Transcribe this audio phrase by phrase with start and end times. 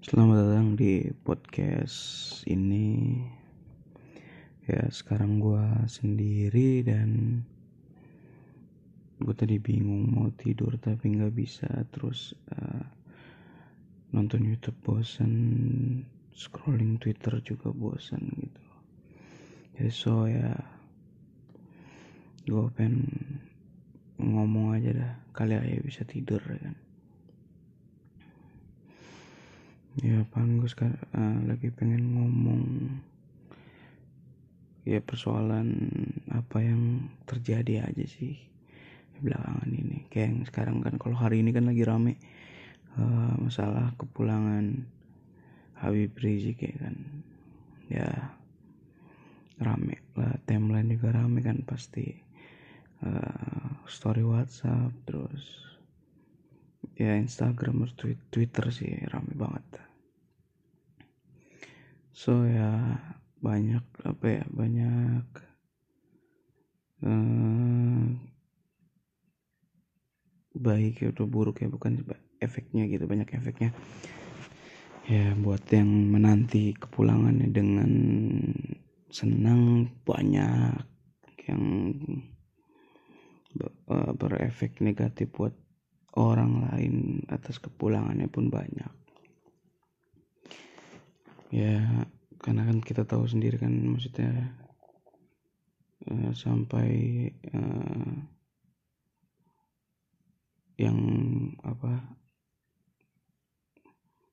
[0.00, 2.00] Selamat datang di podcast
[2.48, 3.20] ini.
[4.64, 5.60] Ya sekarang gue
[5.92, 7.44] sendiri dan
[9.20, 12.80] gue tadi bingung mau tidur tapi nggak bisa terus uh,
[14.16, 15.36] nonton YouTube bosan,
[16.32, 18.64] scrolling Twitter juga bosan gitu.
[19.76, 20.56] Jadi so ya
[22.48, 23.04] gue pengen
[24.16, 26.88] ngomong aja dah kali aja bisa tidur ya kan
[29.98, 32.62] ya pan gue sekarang uh, lagi pengen ngomong
[34.86, 35.74] ya persoalan
[36.30, 38.38] apa yang terjadi aja sih
[39.20, 40.08] belakangan ini.
[40.08, 42.16] Kayak yang sekarang kan kalau hari ini kan lagi rame
[42.96, 44.88] uh, masalah kepulangan
[45.76, 46.96] Habib Rizik ya kan.
[47.90, 48.08] Ya
[49.60, 52.16] rame lah timeline juga rame kan pasti
[53.04, 55.69] uh, story WhatsApp terus
[56.96, 59.64] ya Instagram atau Twitter sih rame banget.
[62.12, 63.00] So ya
[63.40, 65.26] banyak apa ya banyak
[67.08, 68.04] uh,
[70.60, 72.04] baik atau buruk ya bukan
[72.44, 73.72] efeknya gitu banyak efeknya.
[75.08, 77.92] Ya buat yang menanti kepulangannya dengan
[79.10, 80.84] senang banyak
[81.48, 81.64] yang
[83.90, 85.56] uh, berefek negatif buat
[86.18, 88.92] orang lain atas kepulangannya pun banyak.
[91.50, 92.06] Ya
[92.40, 94.54] karena kan kita tahu sendiri kan maksudnya
[96.08, 96.88] uh, sampai
[97.52, 98.16] uh,
[100.80, 100.98] yang
[101.60, 102.00] apa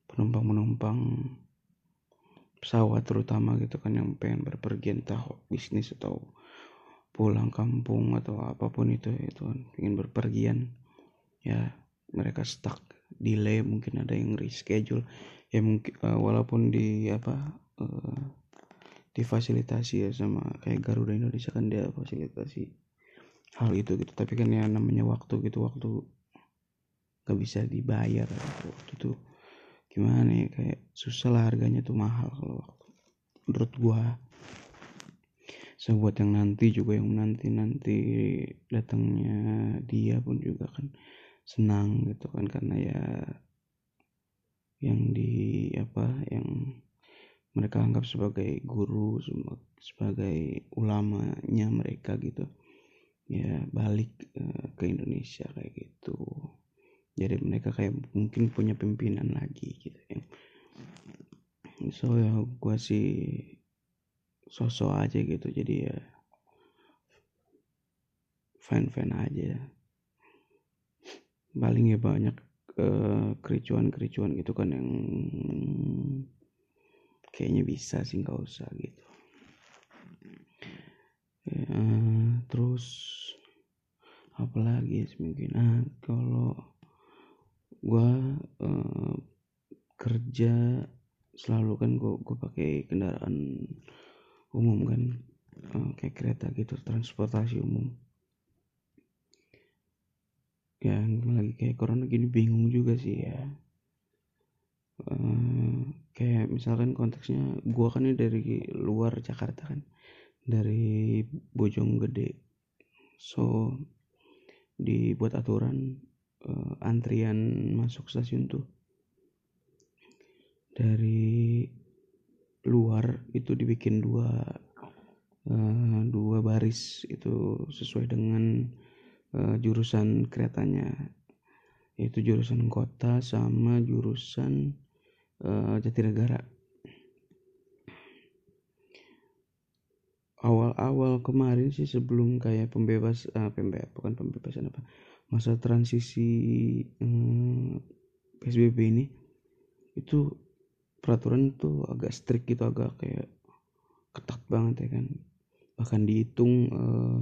[0.08, 0.98] penumpang-penumpang
[2.58, 6.32] pesawat terutama gitu kan yang pengen berpergian tahu bisnis atau
[7.12, 10.58] pulang kampung atau apa pun itu itu kan ingin berpergian
[11.48, 11.72] ya
[12.12, 12.80] mereka stuck
[13.16, 15.04] delay mungkin ada yang reschedule.
[15.48, 18.20] Ya mungkin uh, walaupun di apa uh,
[19.16, 22.68] difasilitasi ya sama kayak Garuda Indonesia kan dia fasilitasi
[23.56, 24.12] hal itu gitu.
[24.12, 26.04] Tapi kan ya namanya waktu gitu waktu
[27.24, 28.28] gak bisa dibayar.
[28.68, 29.10] Waktu itu
[29.88, 32.86] gimana ya kayak susah lah harganya tuh mahal kalau waktu.
[33.48, 34.02] Menurut gua.
[35.78, 37.96] So buat yang nanti juga yang nanti nanti
[38.66, 40.90] datangnya dia pun juga kan
[41.48, 43.02] senang gitu kan karena ya
[44.84, 46.76] yang di apa yang
[47.56, 49.16] mereka anggap sebagai guru
[49.80, 52.44] sebagai ulamanya mereka gitu
[53.26, 56.16] ya balik uh, ke Indonesia kayak gitu.
[57.18, 60.20] Jadi mereka kayak mungkin punya pimpinan lagi gitu ya
[61.94, 63.06] so ya gue sih
[64.50, 65.46] sosok aja gitu.
[65.48, 65.96] Jadi ya
[68.58, 69.77] fan fan aja
[71.58, 72.36] paling ya banyak
[72.78, 74.88] uh, kericuan-kericuan gitu kan yang
[77.34, 79.04] kayaknya bisa sih nggak usah gitu.
[81.48, 81.80] Ya,
[82.46, 82.86] terus
[84.38, 85.50] apa lagi mungkin?
[85.58, 86.54] Ah kalau
[87.82, 89.14] gua uh,
[89.98, 90.86] kerja
[91.34, 93.66] selalu kan gua gua pakai kendaraan
[94.54, 95.02] umum kan
[95.74, 97.94] uh, kayak kereta gitu transportasi umum
[100.78, 103.38] ya lagi kayak corona gini bingung juga sih ya.
[104.98, 109.86] Uh, kayak misalkan konteksnya gua kan ini dari luar Jakarta kan
[110.42, 112.34] dari Bojonggede
[113.18, 113.74] so
[114.74, 116.02] dibuat aturan
[116.46, 117.38] uh, antrian
[117.78, 118.66] masuk stasiun tuh
[120.74, 121.66] dari
[122.66, 124.30] luar itu dibikin dua
[125.50, 128.66] uh, dua baris itu sesuai dengan
[129.34, 130.88] uh, jurusan keretanya.
[131.98, 134.78] Yaitu jurusan kota sama jurusan
[135.42, 136.38] uh, Jatinegara.
[140.38, 144.86] Awal-awal kemarin sih sebelum kayak pembebas uh, pembebas bukan pembebasan apa
[145.28, 147.82] masa transisi um,
[148.38, 149.04] PSBB ini
[149.98, 150.30] itu
[151.02, 153.26] peraturan tuh agak strict gitu agak kayak
[154.14, 155.06] ketat banget ya kan.
[155.78, 157.18] Bahkan dihitung uh,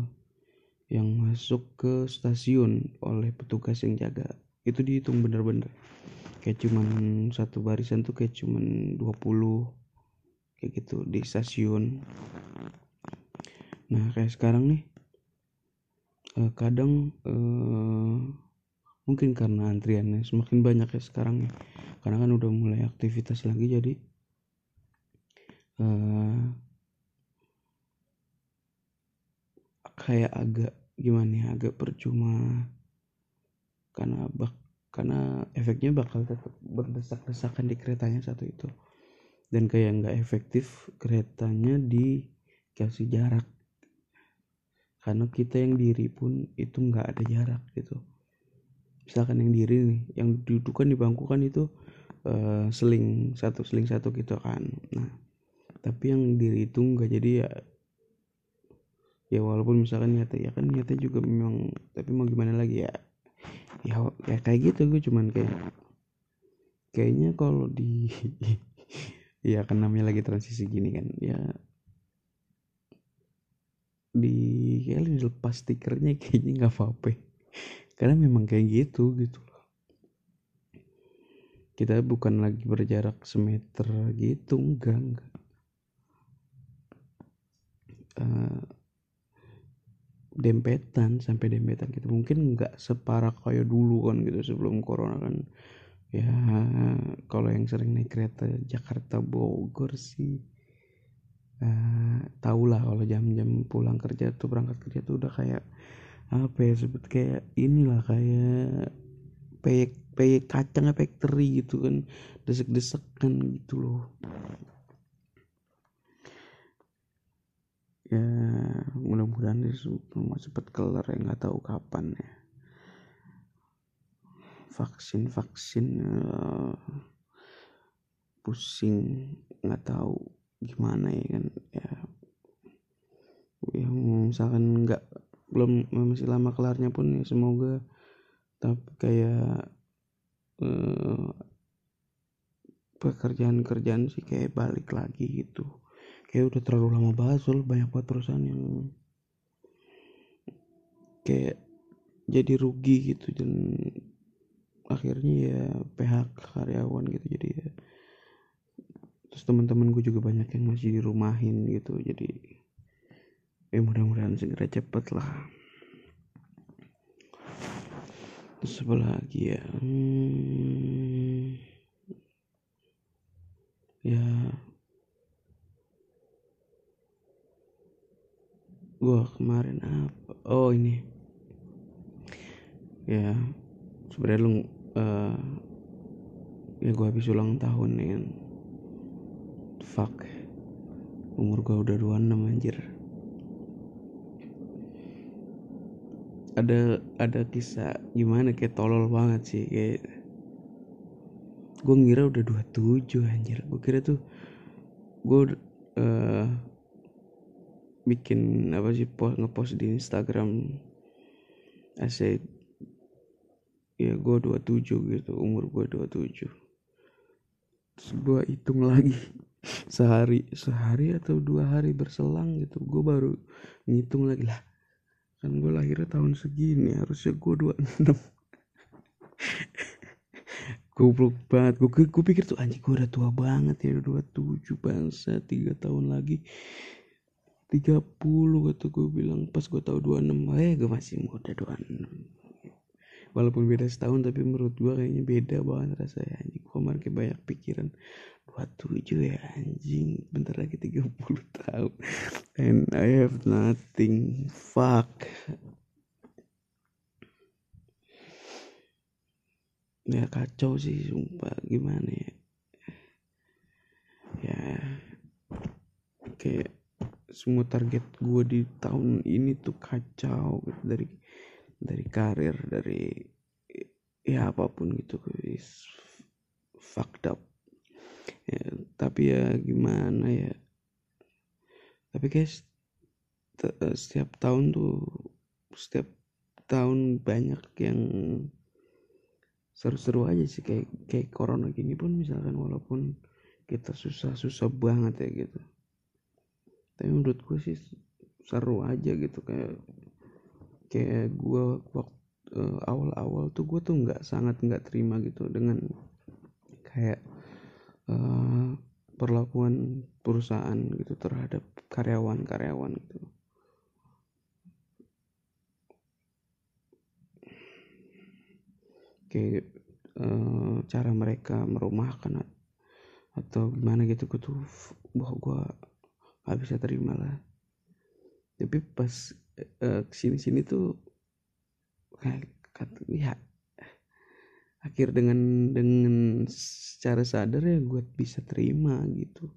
[0.87, 4.38] yang masuk ke stasiun oleh petugas yang jaga.
[4.62, 5.71] Itu dihitung bener-bener
[6.47, 6.87] kayak cuman
[7.35, 9.67] satu barisan tuh kayak cuman 20
[10.62, 11.99] kayak gitu di stasiun.
[13.91, 14.83] Nah kayak sekarang nih
[16.38, 18.17] eh, kadang eh,
[19.06, 21.53] mungkin karena antriannya semakin banyak ya sekarang ya.
[22.06, 23.93] Karena kan udah mulai aktivitas lagi jadi
[25.83, 26.66] eh,
[29.97, 32.69] kayak agak gimana ya agak percuma.
[33.97, 34.53] Karena bak
[34.93, 38.69] karena efeknya bakal tetap berdesak-desakan di keretanya satu itu.
[39.49, 43.47] Dan kayak nggak efektif keretanya dikasih jarak.
[45.01, 47.97] Karena kita yang diri pun itu nggak ada jarak gitu.
[49.07, 51.71] Misalkan yang diri nih yang dudukan di bangku kan itu
[52.27, 54.67] uh, seling satu seling satu gitu kan.
[54.93, 55.27] Nah
[55.87, 57.51] tapi yang diri itu nggak jadi ya
[59.26, 62.93] ya walaupun misalkan niatnya ya kan niatnya juga memang tapi mau gimana lagi ya?
[63.87, 65.55] Ya ya kayak gitu gue cuman kayak
[66.94, 68.11] kayaknya kalau di
[69.52, 71.38] ya kan namanya lagi transisi gini kan ya
[74.17, 74.37] di
[74.88, 77.12] kayak dilepas stikernya kayaknya nggak apa-apa.
[77.96, 79.62] Karena memang kayak gitu gitu loh.
[81.76, 85.32] Kita bukan lagi berjarak semeter gitu enggak enggak.
[88.17, 88.64] Uh,
[90.37, 92.12] dempetan sampai dempetan gitu.
[92.12, 95.43] Mungkin nggak separah kayak dulu kan gitu sebelum corona kan.
[96.15, 96.31] Ya
[97.27, 100.38] kalau yang sering naik kereta Jakarta Bogor sih
[101.61, 105.65] uh, tau lah kalau jam-jam pulang kerja tuh berangkat kerja tuh udah kayak
[106.31, 108.91] apa ya sebut kayak inilah kayak
[109.62, 112.06] peyek peyek kacang factory gitu kan.
[112.47, 114.15] Desek kan gitu loh
[118.06, 118.26] ya
[118.94, 122.32] mudah-mudahan semua cepat kelar ya nggak tahu kapan ya.
[124.76, 126.76] Vaksin vaksin uh,
[128.44, 130.20] pusing nggak tahu
[130.62, 131.44] gimana ya kan
[131.75, 131.91] ya.
[133.75, 135.02] Ya misalkan nggak
[135.50, 137.82] belum masih lama kelarnya pun ya semoga
[138.61, 139.70] tapi kayak
[140.62, 141.31] uh,
[142.97, 145.86] pekerjaan-kerjaan sih kayak balik lagi gitu
[146.37, 148.93] kayak udah terlalu lama banget soal banyak banget perusahaan yang
[151.25, 151.56] kayak
[152.29, 153.50] jadi rugi gitu dan
[154.85, 155.61] akhirnya ya
[155.97, 157.25] PHK karyawan gitu.
[157.41, 157.69] Jadi ya
[159.33, 161.97] terus teman-teman gue juga banyak yang masih dirumahin gitu.
[162.05, 162.61] Jadi
[163.73, 165.49] ya mudah-mudahan segera cepet lah.
[168.61, 169.65] Terus apa lagi ya?
[169.81, 171.56] Hmm,
[174.05, 174.21] ya
[179.06, 180.35] gua kemarin apa?
[180.50, 180.99] Oh ini.
[183.06, 183.38] Ya
[184.11, 184.53] sebenarnya lu
[184.99, 185.38] uh,
[186.82, 188.08] ya gua habis ulang tahun nih.
[188.11, 188.25] Kan
[189.87, 190.26] fuck.
[191.38, 192.76] Umur gua udah 26 anjir.
[196.59, 200.02] Ada ada kisah gimana kayak tolol banget sih kayak
[201.87, 202.43] gue ngira udah
[202.75, 203.62] 27 anjir.
[203.70, 204.19] Gue kira tuh
[205.23, 205.55] gue
[206.00, 206.49] uh,
[208.06, 210.79] bikin apa sih post ngepost di Instagram
[211.99, 212.38] asik
[213.99, 216.47] ya gue 27 gitu umur gue 27
[217.97, 219.17] terus gue hitung lagi
[219.97, 223.32] sehari sehari atau dua hari berselang gitu gue baru
[223.88, 224.47] ngitung lagi.
[224.47, 224.61] Lah
[225.41, 228.09] kan gue lahirnya tahun segini harusnya gue 26
[230.97, 235.44] goblok banget gue, gue pikir tuh anjing gue udah tua banget ya udah 27 bangsa
[235.44, 236.41] tiga tahun lagi
[237.67, 242.37] 30 kata gue bilang pas gue tahu 26 eh gue masih muda 26
[243.37, 246.65] walaupun beda setahun tapi menurut gue kayaknya beda banget rasanya anjing.
[246.65, 247.89] Gue kemarin kayak banyak pikiran
[248.49, 251.12] 27 ya anjing bentar lagi 30
[251.61, 251.93] tahun.
[252.57, 254.49] And I have nothing.
[254.49, 255.29] Fuck.
[260.09, 261.61] Ya kacau sih sumpah.
[261.61, 262.33] Gimana ya?
[264.40, 264.64] Ya
[266.40, 266.73] kayak
[267.31, 270.83] semua target gue di tahun ini tuh kacau gitu.
[270.83, 271.07] dari
[271.77, 273.13] dari karir dari
[274.27, 275.87] ya apa pun gitu is
[276.81, 277.41] fucked up.
[278.47, 278.63] Ya,
[278.99, 280.55] tapi ya gimana ya.
[282.11, 282.63] Tapi guys
[283.63, 285.03] eh, setiap tahun tuh
[285.77, 286.09] setiap
[286.67, 288.01] tahun banyak yang
[289.77, 293.13] seru-seru aja sih kayak kayak corona gini pun misalkan walaupun
[293.69, 295.61] kita susah-susah banget ya gitu
[296.97, 297.76] tapi menurut gue sih
[298.47, 299.76] seru aja gitu kayak
[300.88, 302.17] kayak gue waktu
[302.55, 305.83] uh, awal-awal tuh gue tuh nggak sangat nggak terima gitu dengan
[306.87, 307.19] kayak
[308.07, 308.79] uh,
[309.17, 313.19] perlakuan perusahaan gitu terhadap karyawan-karyawan gitu.
[319.26, 319.67] Kayak
[320.21, 322.47] uh, cara mereka merumahkan
[323.37, 324.57] atau gimana gitu gue tuh
[325.12, 325.61] gue
[326.47, 327.35] nggak bisa terima lah.
[328.57, 329.11] Tapi pas
[329.83, 330.95] uh, ke sini sini tuh
[332.23, 332.49] kayak
[333.09, 333.33] ya
[334.85, 339.50] akhir dengan dengan secara sadar ya gue bisa terima gitu.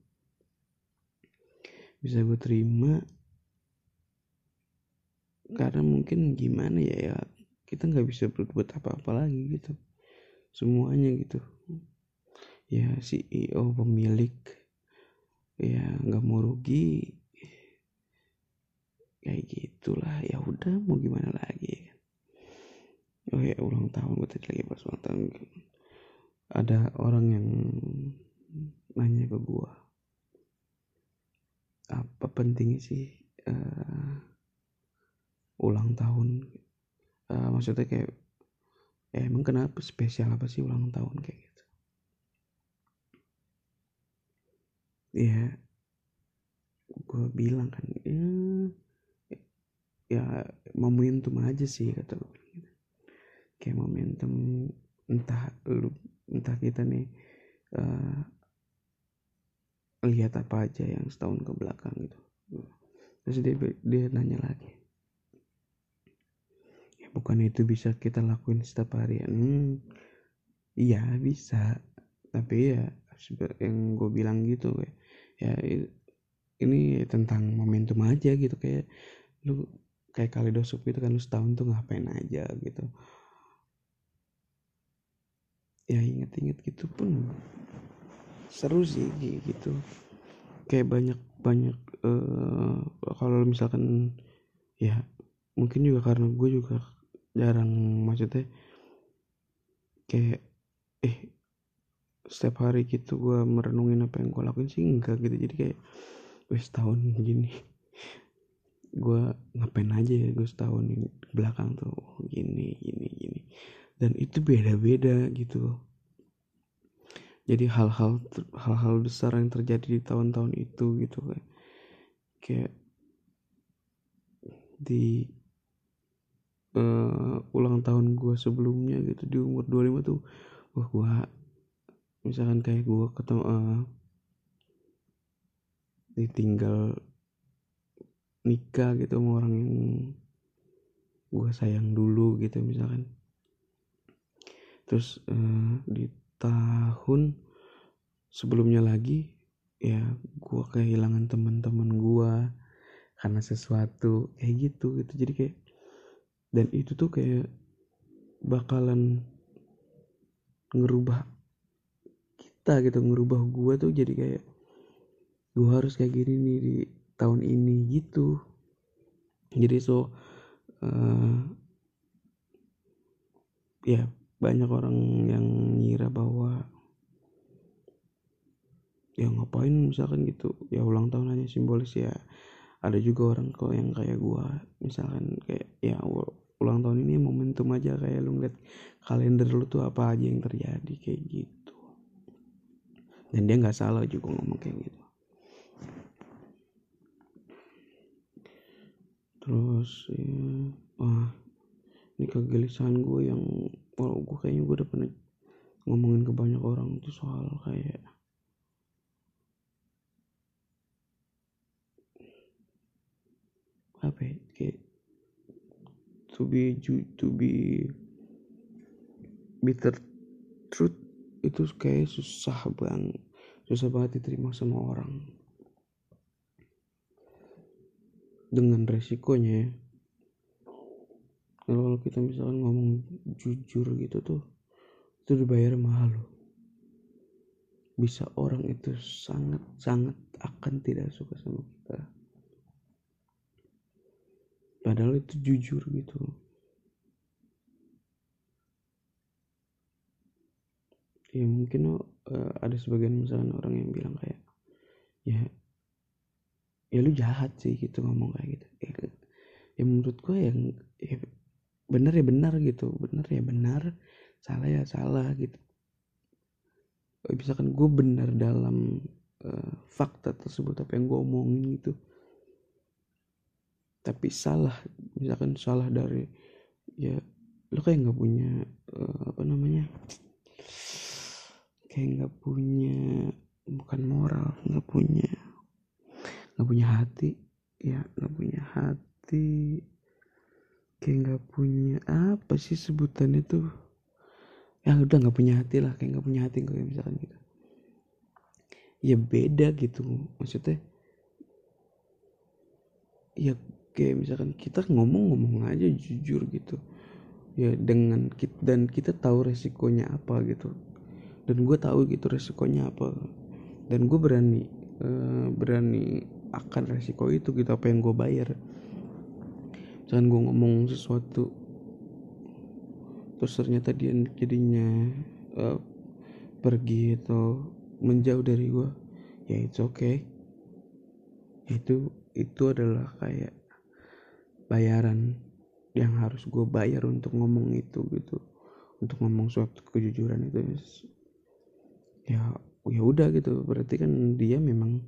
[2.02, 3.04] Bisa gue terima
[5.50, 7.18] karena mungkin gimana ya ya
[7.70, 9.78] kita nggak bisa berbuat apa-apa lagi gitu.
[10.50, 11.38] Semuanya gitu.
[12.70, 14.34] Ya CEO pemilik
[15.60, 17.04] ya nggak mau rugi.
[19.20, 20.24] Kayak gitulah.
[20.24, 21.92] Ya udah mau gimana lagi?
[23.36, 25.22] Oh ya ulang tahun gue tadi lagi pas ulang tahun.
[26.50, 27.48] Ada orang yang
[28.98, 29.70] nanya ke gue
[31.90, 33.06] apa pentingnya sih
[33.50, 34.14] uh,
[35.62, 36.48] ulang tahun?
[37.30, 38.10] Uh, maksudnya kayak
[39.14, 41.22] ya emang kenapa spesial apa sih ulang tahun?
[41.22, 41.64] Kayak gitu
[45.14, 45.58] ya
[46.90, 48.02] gue bilang kan ya
[50.10, 50.24] ya
[50.74, 52.70] momentum aja sih kata gue gitu.
[53.62, 54.34] kayak momentum
[55.10, 55.94] entah lu
[56.30, 57.06] entah kita nih
[57.78, 58.22] uh,
[60.08, 62.20] lihat apa aja yang setahun ke belakang gitu.
[63.28, 64.72] Terus dia dia nanya lagi.
[67.04, 69.20] Ya bukan itu bisa kita lakuin setiap hari?
[69.28, 69.84] Hmm,
[70.80, 71.84] iya bisa.
[72.32, 72.88] Tapi ya
[73.60, 74.96] yang gue bilang gitu kayak
[75.40, 75.56] ya
[76.60, 78.86] ini tentang momentum aja gitu kayak
[79.48, 79.64] lu
[80.12, 82.84] kayak kaleidoskop itu kan lu setahun tuh ngapain aja gitu.
[85.90, 87.34] Ya inget-inget gitu pun
[88.52, 89.80] seru sih gitu.
[90.70, 92.78] Kayak banyak banyak uh,
[93.16, 94.14] kalau misalkan
[94.76, 95.02] ya
[95.56, 96.78] mungkin juga karena gue juga
[97.34, 97.72] jarang
[98.04, 98.44] maksudnya
[100.10, 100.44] kayak
[101.06, 101.39] eh
[102.30, 105.36] setiap hari gitu gue merenungin apa yang gue lakuin sih enggak gitu.
[105.36, 105.78] Jadi kayak
[106.54, 107.50] wes tahun gini.
[109.04, 109.22] Gue
[109.54, 111.10] ngapain aja ya gue setahun ini?
[111.30, 111.94] Belakang tuh
[112.26, 113.40] gini gini gini.
[114.02, 115.78] Dan itu beda-beda gitu.
[117.46, 118.22] Jadi hal-hal
[118.58, 121.46] hal-hal besar yang terjadi di tahun-tahun itu gitu kayak
[122.42, 122.72] kayak
[124.80, 125.30] di
[126.78, 130.20] uh, ulang tahun gue sebelumnya gitu di umur 25 tuh
[130.78, 131.14] wah gue
[132.30, 133.80] misalkan kayak gue ketemu uh,
[136.14, 136.94] ditinggal
[138.46, 139.74] nikah gitu sama orang yang
[141.34, 143.10] gue sayang dulu gitu misalkan.
[144.86, 146.06] Terus uh, di
[146.38, 147.34] tahun
[148.30, 149.34] sebelumnya lagi
[149.82, 152.34] ya gue kehilangan teman-teman gue
[153.18, 155.14] karena sesuatu kayak gitu gitu.
[155.18, 155.56] Jadi kayak
[156.54, 157.50] dan itu tuh kayak
[158.46, 159.26] bakalan
[160.74, 161.39] ngerubah
[162.70, 164.44] kita gitu ngerubah gue tuh jadi kayak
[165.58, 166.76] gue harus kayak gini nih di
[167.18, 168.38] tahun ini gitu.
[169.50, 170.14] Jadi so
[170.86, 171.50] uh,
[173.90, 174.06] ya
[174.38, 174.96] banyak orang
[175.26, 175.46] yang
[175.82, 176.70] ngira bahwa
[179.18, 182.14] ya ngapain misalkan gitu ya ulang tahun hanya simbolis ya.
[182.86, 184.46] Ada juga orang kok yang kayak gue
[184.86, 185.98] misalkan kayak ya
[186.62, 188.54] ulang tahun ini momentum aja kayak lu ngeliat
[189.02, 191.59] kalender lu tuh apa aja yang terjadi kayak gitu
[193.30, 195.04] dan dia nggak salah juga ngomong kayak gitu.
[199.40, 200.30] Terus ya
[201.00, 201.32] wah
[202.20, 203.42] ini kegelisahan gue yang
[203.96, 205.10] walau gue kayaknya gue udah pernah
[205.88, 208.04] ngomongin ke banyak orang tuh soal kayak
[214.00, 214.78] apa ya kayak
[216.32, 216.78] to be
[217.20, 217.84] to be
[219.60, 219.92] bitter
[220.72, 221.09] truth
[221.46, 223.14] itu kayak susah bang.
[223.68, 225.24] Susah banget diterima sama orang.
[228.50, 229.70] Dengan resikonya ya
[231.70, 232.90] kalau kita misalkan ngomong
[233.38, 234.42] jujur gitu tuh
[235.22, 236.30] itu dibayar mahal loh.
[237.94, 242.02] Bisa orang itu sangat sangat akan tidak suka sama kita.
[244.82, 246.18] Padahal itu jujur gitu
[251.30, 254.40] ya mungkin uh, ada sebagian misalnya orang yang bilang kayak
[255.28, 255.42] ya
[256.90, 258.68] ya lu jahat sih gitu ngomong kayak gitu.
[258.82, 258.90] Ya,
[259.78, 260.60] ya menurut gue yang
[260.98, 261.18] ya
[261.90, 263.82] benar ya benar gitu benar ya benar
[264.42, 265.58] salah ya salah gitu.
[267.30, 269.04] Misalkan gue benar dalam
[269.46, 271.94] uh, fakta tersebut apa yang gue omongin gitu
[274.00, 274.74] tapi salah
[275.20, 276.26] misalkan salah dari
[276.96, 277.20] ya
[277.70, 278.52] lu kayak nggak punya
[278.96, 279.86] uh, apa namanya
[282.00, 283.28] kayak nggak punya
[283.68, 285.28] bukan moral nggak punya
[286.56, 287.36] nggak punya hati
[287.76, 289.84] ya nggak punya hati
[291.04, 293.68] kayak nggak punya apa sih sebutannya tuh?
[294.88, 297.38] Ya udah nggak punya hati lah kayak nggak punya hati kayak misalkan gitu.
[299.04, 300.80] Ya beda gitu maksudnya.
[303.36, 303.60] Ya
[303.92, 306.80] kayak misalkan kita ngomong-ngomong aja jujur gitu.
[307.60, 310.72] Ya dengan kita dan kita tahu resikonya apa gitu
[311.50, 313.10] dan gue tahu gitu resikonya apa.
[313.90, 314.70] Dan gue berani
[315.02, 316.22] uh, berani
[316.54, 318.54] akan resiko itu gitu apa yang gue bayar.
[320.06, 321.50] Jangan gue ngomong sesuatu
[323.42, 325.10] terus ternyata dia jadinya
[325.58, 325.80] uh,
[326.60, 327.72] pergi atau
[328.04, 328.90] menjauh dari gue
[329.50, 330.22] ya it's okay.
[331.66, 333.58] Itu itu adalah kayak
[334.70, 335.34] bayaran
[335.98, 338.38] yang harus gue bayar untuk ngomong itu gitu.
[339.02, 340.62] Untuk ngomong suatu kejujuran itu
[342.30, 342.42] ya
[342.86, 343.66] ya udah gitu.
[343.66, 345.02] Berarti kan dia memang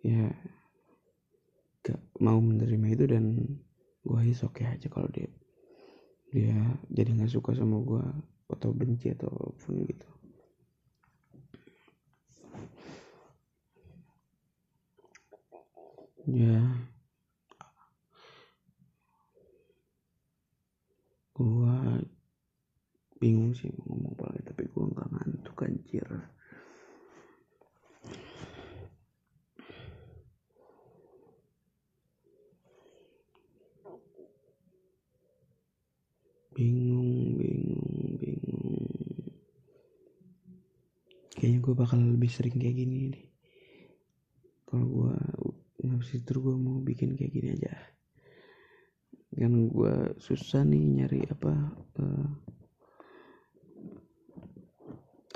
[0.00, 0.32] ya
[1.84, 3.24] gak mau menerima itu dan
[4.00, 5.28] gue is oke okay aja kalau dia
[6.32, 6.56] dia
[6.88, 8.04] jadi nggak suka sama gue
[8.50, 10.08] atau benci ataupun gitu.
[16.28, 16.60] Ya.
[21.34, 22.04] Gua
[23.20, 26.08] bingung sih mau ngomong apa lagi tapi gua nggak ngantuk anjir.
[36.56, 38.84] Bingung bingung bingung.
[41.36, 43.26] Kayaknya gue bakal lebih sering kayak gini nih.
[44.68, 45.14] Kalau gue
[45.80, 47.72] nggak tidur gue mau bikin kayak gini aja.
[49.32, 51.52] Kan gue susah nih nyari apa
[52.02, 52.28] uh,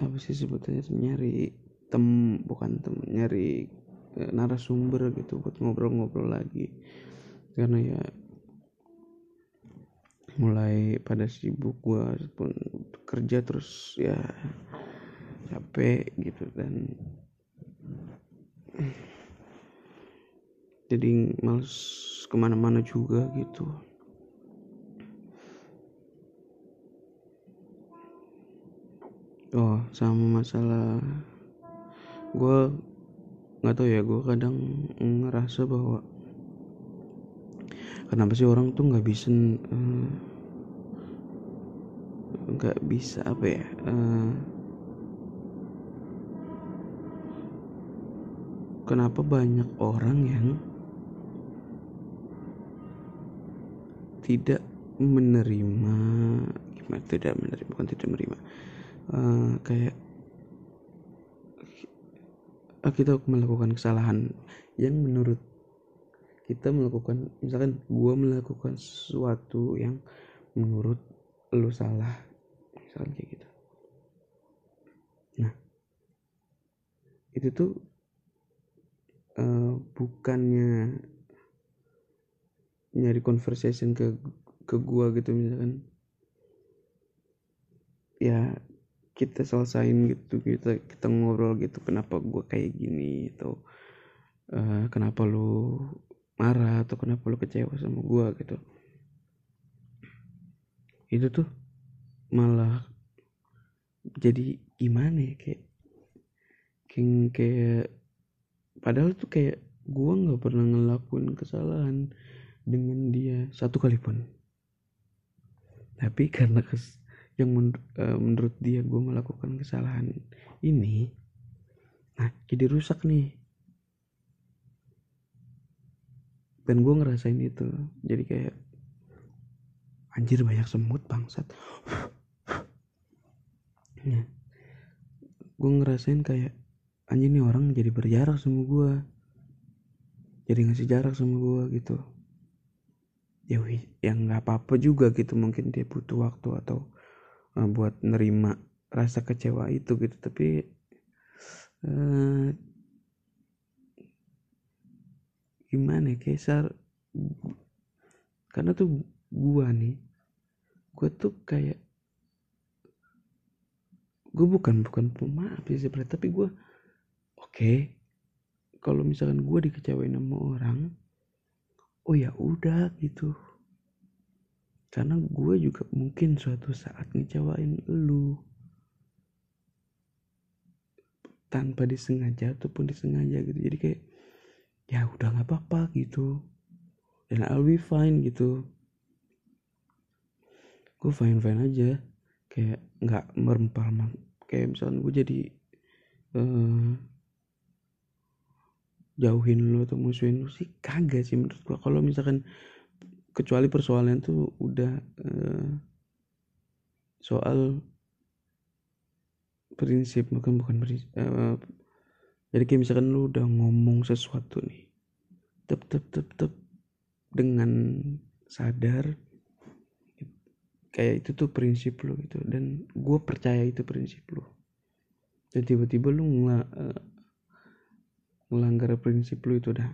[0.05, 1.51] apa sih sebetulnya nyari
[1.89, 3.69] tem bukan tem nyari
[4.21, 6.69] uh, narasumber gitu buat ngobrol-ngobrol lagi.
[7.55, 8.03] Karena ya
[10.35, 12.03] mulai pada sibuk gue
[12.35, 12.51] pun
[13.07, 14.19] kerja terus ya
[15.47, 16.91] capek gitu dan
[20.91, 21.75] jadi males
[22.27, 23.71] ke mana-mana juga gitu
[29.55, 30.99] oh sama masalah
[32.35, 32.59] gue
[33.63, 34.57] nggak tahu ya gue kadang
[34.99, 36.03] ngerasa bahwa
[38.11, 40.09] kenapa sih orang tuh nggak bisa eh,
[42.51, 44.31] nggak uh, bisa apa ya uh,
[48.85, 50.47] kenapa banyak orang yang
[54.27, 54.61] tidak
[54.99, 55.97] menerima
[56.75, 58.37] gimana tidak menerima bukan tidak menerima
[59.13, 59.97] uh, kayak
[62.87, 64.31] uh, kita melakukan kesalahan.
[64.81, 65.41] Yang menurut
[66.45, 69.97] kita melakukan misalkan gue melakukan sesuatu yang
[70.53, 71.01] menurut
[71.55, 72.21] lu salah
[72.77, 73.49] misalkan kayak gitu.
[75.41, 75.53] Nah
[77.35, 77.71] itu tuh
[79.41, 81.01] uh, bukannya
[82.95, 84.15] nyari conversation ke
[84.65, 85.83] ke gua gitu misalkan.
[88.23, 88.55] Ya
[89.15, 93.63] kita selesain gitu kita kita ngobrol gitu kenapa gua kayak gini atau
[94.51, 95.79] uh, kenapa lu
[96.35, 98.59] marah atau kenapa lu kecewa sama gua gitu.
[101.07, 101.47] Itu tuh
[102.35, 102.83] malah
[104.19, 105.63] jadi gimana ya kayak
[106.91, 107.87] kayak, kayak
[108.83, 112.11] padahal tuh kayak gua nggak pernah ngelakuin kesalahan
[112.67, 114.27] dengan dia satu kali pun.
[115.95, 117.04] Tapi karena kes
[117.35, 120.07] yang men uh, menurut dia gue melakukan kesalahan
[120.63, 121.11] ini
[122.15, 123.35] nah jadi rusak nih.
[126.65, 127.67] Dan gue ngerasain itu
[128.01, 128.55] jadi kayak
[130.15, 131.47] anjir banyak semut bangsat.
[134.05, 134.21] Nah,
[135.57, 136.53] gue ngerasain kayak
[137.09, 138.91] anjir nih orang jadi berjarak sama gue
[140.45, 141.97] jadi ngasih jarak sama gue gitu.
[143.49, 143.65] Ya
[144.05, 146.93] yang nggak apa-apa juga gitu mungkin dia butuh waktu atau
[147.59, 148.55] uh, buat nerima
[148.91, 150.17] rasa kecewa itu gitu.
[150.19, 150.63] Tapi
[151.87, 152.49] uh,
[155.71, 156.71] gimana ya kayak
[158.55, 159.03] karena tuh
[159.35, 159.99] gua nih
[160.95, 161.85] gua tuh kayak
[164.35, 166.51] gue bukan bukan pemaaf sih sebenarnya tapi gue
[167.39, 167.95] oke okay,
[168.83, 170.79] kalau misalkan gue dikecewain sama orang
[172.11, 173.31] oh ya udah gitu
[174.95, 178.39] karena gue juga mungkin suatu saat ngecewain lu.
[181.51, 183.59] Tanpa disengaja ataupun disengaja gitu.
[183.59, 184.01] Jadi kayak
[184.87, 186.39] ya udah nggak apa-apa gitu.
[187.27, 188.63] Dan I'll be fine gitu.
[191.03, 191.99] Gue fine fine aja.
[192.47, 193.91] Kayak nggak merempah
[194.47, 195.41] kayak misalnya gue jadi
[196.39, 196.95] uh,
[199.19, 202.43] jauhin lu atau musuhin lu sih kagak sih menurut gua kalau misalkan
[203.35, 204.93] kecuali persoalan tuh udah
[205.27, 205.71] uh,
[207.19, 207.83] soal
[209.75, 211.59] prinsip bukan bukan prinsip uh,
[212.55, 214.87] jadi kayak misalkan lu udah ngomong sesuatu nih
[215.67, 216.53] tep tep tep tep
[217.35, 217.99] dengan
[218.47, 219.19] sadar
[220.95, 222.39] kayak itu tuh prinsip lu gitu.
[222.47, 224.47] Dan gue percaya itu prinsip lu.
[225.51, 227.01] Dan tiba-tiba lu ngel uh,
[228.55, 229.91] melanggar prinsip lu itu dah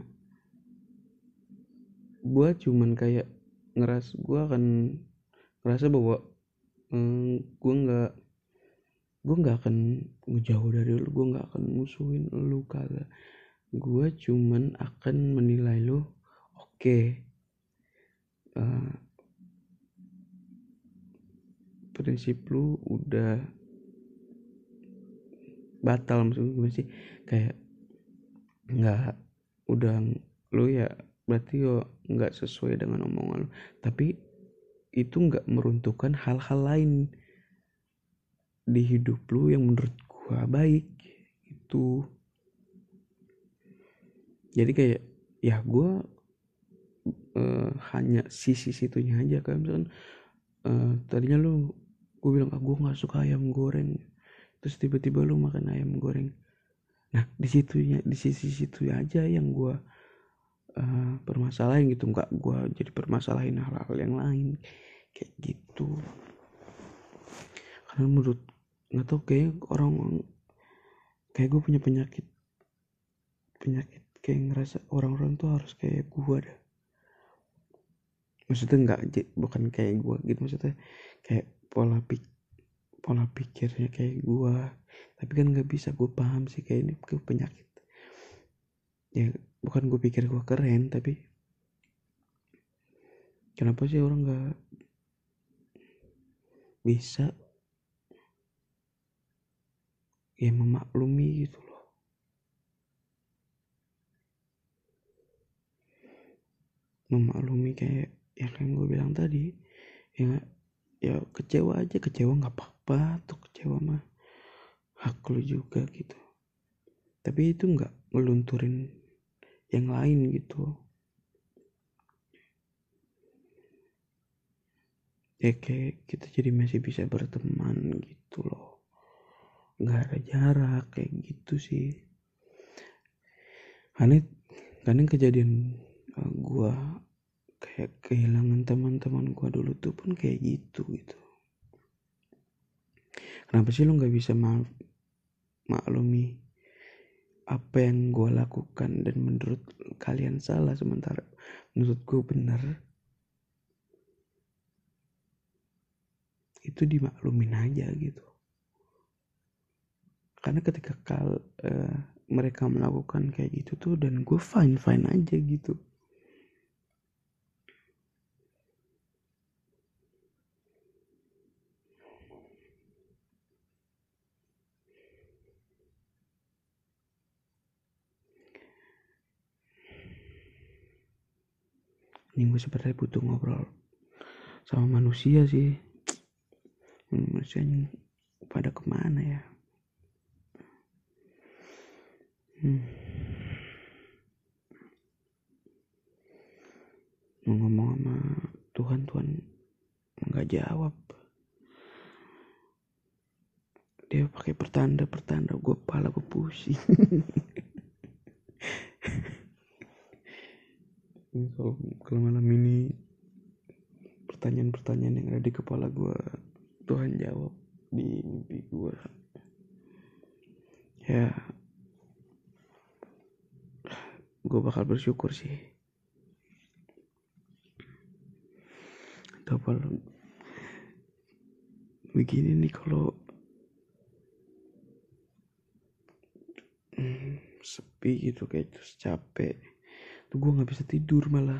[2.20, 3.28] gue cuman kayak
[3.76, 4.62] ngeras gue akan
[5.64, 6.20] ngerasa bahwa
[6.92, 8.12] hmm, gue nggak
[9.20, 9.76] gue nggak akan
[10.24, 13.08] ngejauh dari lu gue nggak akan musuhin lu kagak
[13.70, 16.00] gue cuman akan menilai lu
[16.56, 17.22] oke okay.
[18.56, 18.92] uh, eh,
[21.92, 23.36] prinsip lu udah
[25.84, 26.86] batal maksudnya gimana sih
[27.28, 27.56] kayak
[28.72, 29.16] nggak
[29.68, 30.00] udah
[30.56, 30.88] lu ya
[31.28, 31.84] berarti yo
[32.16, 33.48] nggak sesuai dengan omongan lu.
[33.80, 34.18] Tapi
[34.90, 36.92] itu nggak meruntuhkan hal-hal lain
[38.66, 40.86] di hidup lu yang menurut gua baik
[41.46, 42.06] itu
[44.50, 45.02] jadi kayak
[45.42, 46.02] ya gua
[47.38, 49.38] uh, hanya sisi situnya aja.
[49.42, 49.86] Kan misalkan
[50.66, 51.70] uh, tadinya lu
[52.20, 53.96] gue bilang ah gue nggak suka ayam goreng.
[54.60, 56.34] Terus tiba-tiba lu makan ayam goreng.
[57.16, 59.74] Nah di situnya di sisi situ aja yang gue
[60.76, 62.10] uh, permasalahin gitu.
[62.10, 64.48] Nggak gue jadi permasalahin hal-hal yang lain.
[65.14, 65.98] Kayak gitu.
[67.90, 68.40] Karena menurut
[68.90, 70.22] nggak tau kayak orang
[71.30, 72.26] kayak gue punya penyakit
[73.62, 76.58] penyakit kayak ngerasa orang-orang tuh harus kayak gue dah.
[78.50, 79.00] Maksudnya nggak
[79.38, 80.38] bukan kayak gue gitu.
[80.42, 80.74] Maksudnya
[81.22, 82.26] kayak pola pik
[83.00, 84.56] pola pikirnya kayak gue
[85.16, 87.68] tapi kan nggak bisa gue paham sih kayak ini penyakit.
[89.12, 89.30] Ya
[89.60, 91.20] bukan gue pikir gue keren tapi
[93.52, 94.56] kenapa sih orang nggak
[96.80, 97.28] bisa
[100.40, 101.84] ya memaklumi gitu loh?
[107.12, 109.52] Memaklumi kayak yang kan gue bilang tadi
[110.16, 110.40] ya
[111.04, 114.00] ya kecewa aja kecewa nggak apa-apa tuh kecewa mah
[115.04, 116.16] hak lu juga gitu.
[117.20, 118.99] Tapi itu nggak ngelunturin
[119.70, 120.74] yang lain gitu.
[125.40, 128.84] Ya kayak kita jadi masih bisa berteman gitu loh.
[129.80, 131.96] Nggak ada jarak kayak gitu sih.
[133.96, 134.20] Karena
[134.84, 135.80] karena kejadian
[136.20, 136.76] uh, gua
[137.56, 141.16] kayak kehilangan teman-teman gua dulu tuh pun kayak gitu gitu.
[143.48, 144.68] Kenapa sih lo nggak bisa maaf
[145.70, 146.49] maklumi
[147.50, 149.58] apa yang gue lakukan dan menurut
[149.98, 151.26] kalian salah sementara
[151.74, 152.62] menurut gue benar
[156.60, 158.22] itu dimaklumin aja gitu.
[160.40, 161.96] Karena ketika kal uh,
[162.30, 165.76] mereka melakukan kayak gitu tuh dan gue fine fine aja gitu
[182.40, 183.68] ini gue sebenarnya butuh ngobrol
[184.64, 185.76] sama manusia sih.
[187.12, 187.60] Manusia
[188.48, 189.42] pada ke mana ya?
[192.64, 192.80] Hmm.
[197.44, 198.16] mau ngomong sama
[198.72, 199.28] Tuhan Tuhan
[200.32, 200.96] nggak jawab.
[204.08, 206.80] Dia pakai pertanda pertanda gue pala gue pusing
[211.30, 212.90] kalau kalau malam ini
[214.26, 216.18] pertanyaan-pertanyaan yang ada di kepala gue
[216.90, 217.54] Tuhan jawab
[217.90, 218.96] di mimpi gue
[221.06, 221.30] ya
[224.40, 225.52] gue bakal bersyukur sih.
[229.44, 229.60] Atau
[232.10, 233.14] begini nih kalau
[236.98, 239.58] hmm, sepi gitu kayak terus capek
[240.30, 241.58] tuh gue nggak bisa tidur malah.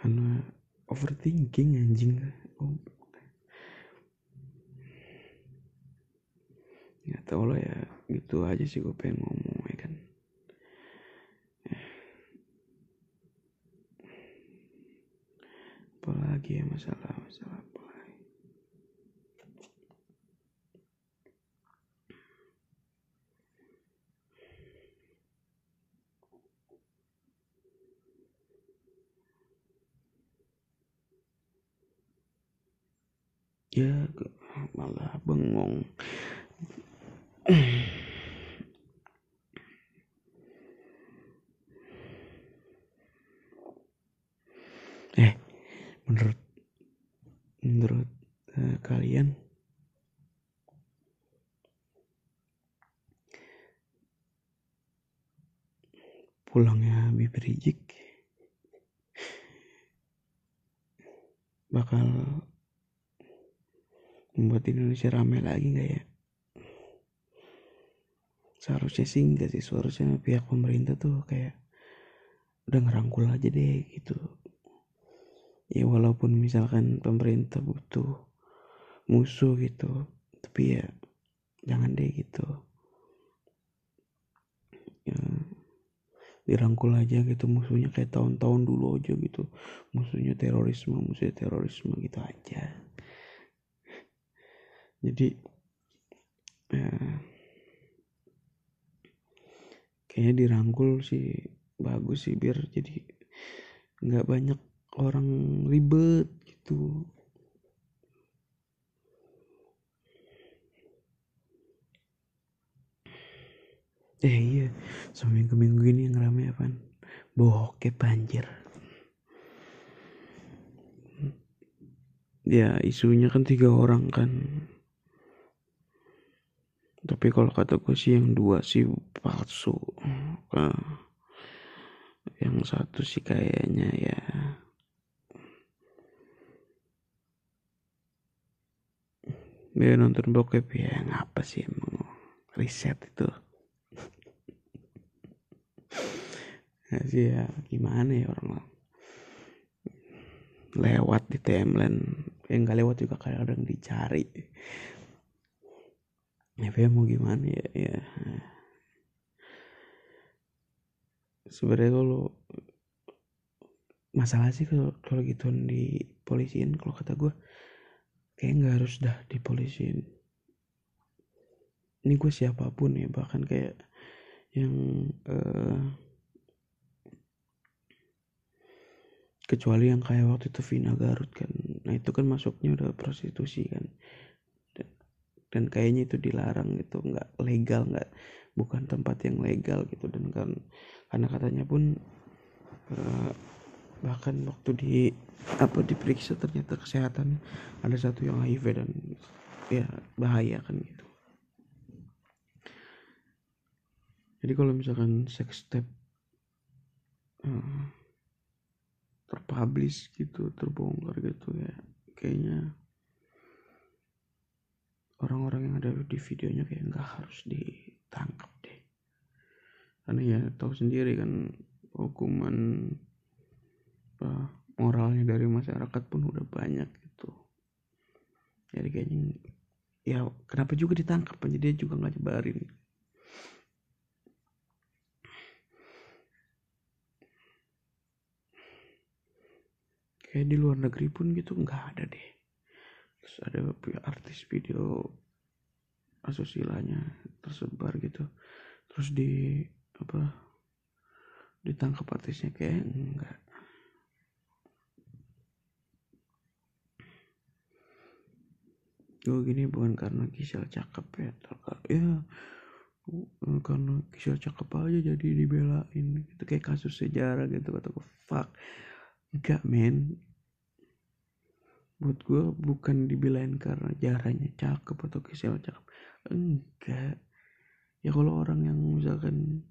[0.00, 0.40] Karena
[0.88, 2.16] overthinking anjing.
[2.58, 2.72] Oh.
[7.04, 7.76] nggak tau lah ya
[8.08, 9.92] gitu aja sih gue pengen ngomong ya kan.
[16.00, 17.60] Apalagi ya masalah masalah
[33.74, 33.90] ya
[34.78, 35.82] malah bengong
[45.18, 45.34] eh
[46.06, 46.38] menurut
[47.66, 48.06] menurut
[48.54, 49.34] uh, kalian
[56.46, 57.82] pulangnya Habib Rizik
[61.74, 62.06] bakal
[65.04, 66.02] Indonesia ramai lagi nggak ya?
[68.56, 71.60] Seharusnya sih enggak sih, seharusnya pihak pemerintah tuh kayak
[72.72, 74.16] udah ngerangkul aja deh gitu.
[75.68, 78.24] Ya walaupun misalkan pemerintah butuh
[79.12, 80.08] musuh gitu,
[80.40, 80.88] tapi ya
[81.68, 82.64] jangan deh gitu.
[85.04, 85.20] Ya,
[86.48, 89.52] dirangkul aja gitu musuhnya kayak tahun-tahun dulu aja gitu
[89.92, 92.72] musuhnya terorisme musuhnya terorisme gitu aja
[95.04, 95.36] jadi
[96.72, 96.88] ya,
[100.08, 101.44] kayaknya dirangkul sih
[101.76, 103.04] bagus sih biar jadi
[104.00, 104.60] nggak banyak
[104.96, 105.28] orang
[105.68, 107.04] ribet gitu.
[114.24, 114.68] Eh iya
[115.12, 116.72] seminggu minggu ini yang rame apa
[117.36, 118.48] bokep banjir
[122.44, 124.30] ya isunya kan tiga orang kan
[127.04, 128.88] tapi kalau kata gue sih yang dua sih
[129.20, 129.76] palsu.
[130.56, 130.72] Nah,
[132.40, 134.20] yang satu sih kayaknya ya.
[139.74, 142.08] Dia nonton bokep ya ngapa sih emang
[142.56, 143.28] riset itu?
[146.92, 148.62] Ya sih ya gimana ya orang
[150.78, 152.30] lewat di timeline.
[152.46, 154.30] Yang nggak lewat juga kadang dicari
[156.54, 157.96] ya mau gimana ya ya.
[161.50, 162.22] Sebenarnya kalau
[164.14, 167.34] masalah sih kalau kalau gitu di polisiin kalau kata gue
[168.38, 170.06] kayak nggak harus dah di polisiin
[172.06, 173.74] ini gue siapa pun ya bahkan kayak
[174.54, 175.82] yang uh,
[179.50, 181.50] kecuali yang kayak waktu itu Vina Garut kan.
[181.84, 183.84] Nah itu kan masuknya udah prostitusi kan
[185.54, 186.98] dan kayaknya itu dilarang gitu.
[186.98, 188.10] Nggak legal nggak
[188.58, 190.10] bukan tempat yang legal gitu.
[190.10, 190.50] Dan kan
[191.14, 191.94] karena katanya pun
[192.90, 193.30] uh,
[194.02, 194.94] bahkan waktu di
[195.62, 197.38] apa diperiksa ternyata kesehatan
[197.86, 198.90] ada satu yang HIV dan
[199.70, 199.86] ya
[200.18, 201.06] bahaya kan gitu.
[204.44, 205.86] Jadi kalau misalkan sex step
[207.46, 207.80] uh,
[209.30, 211.74] terpublish gitu terbongkar gitu ya
[212.14, 212.76] kayaknya
[215.22, 218.78] orang-orang yang ada di videonya kayak nggak harus ditangkap deh.
[220.04, 221.54] Karena ya tahu sendiri kan
[221.94, 222.90] hukuman
[224.18, 224.50] apa,
[224.80, 227.30] moralnya dari masyarakat pun udah banyak gitu.
[228.74, 229.38] Jadi kayaknya
[230.02, 231.38] ya kenapa juga ditangkap?
[231.38, 232.60] Aja dia juga nggak nyebarin.
[240.26, 242.33] Kayak di luar negeri pun gitu nggak ada deh
[243.24, 243.64] terus ada
[244.04, 245.00] artis video
[246.28, 247.00] asusilanya
[247.40, 248.28] tersebar gitu.
[248.92, 249.64] Terus di
[249.96, 250.28] apa
[251.64, 253.40] ditangkap artisnya kayak enggak.
[259.24, 261.32] Gue gini bukan karena Gisel cakep ya
[261.88, 262.20] ya
[263.64, 268.52] karena Gisel cakep aja jadi dibelain itu kayak kasus sejarah gitu kata gue fuck.
[269.32, 270.20] Enggak men
[272.04, 275.84] buat gue bukan dibelain karena jaranya cakep atau kisah cakep.
[276.28, 277.16] Enggak.
[278.04, 279.64] Ya kalau orang yang misalkan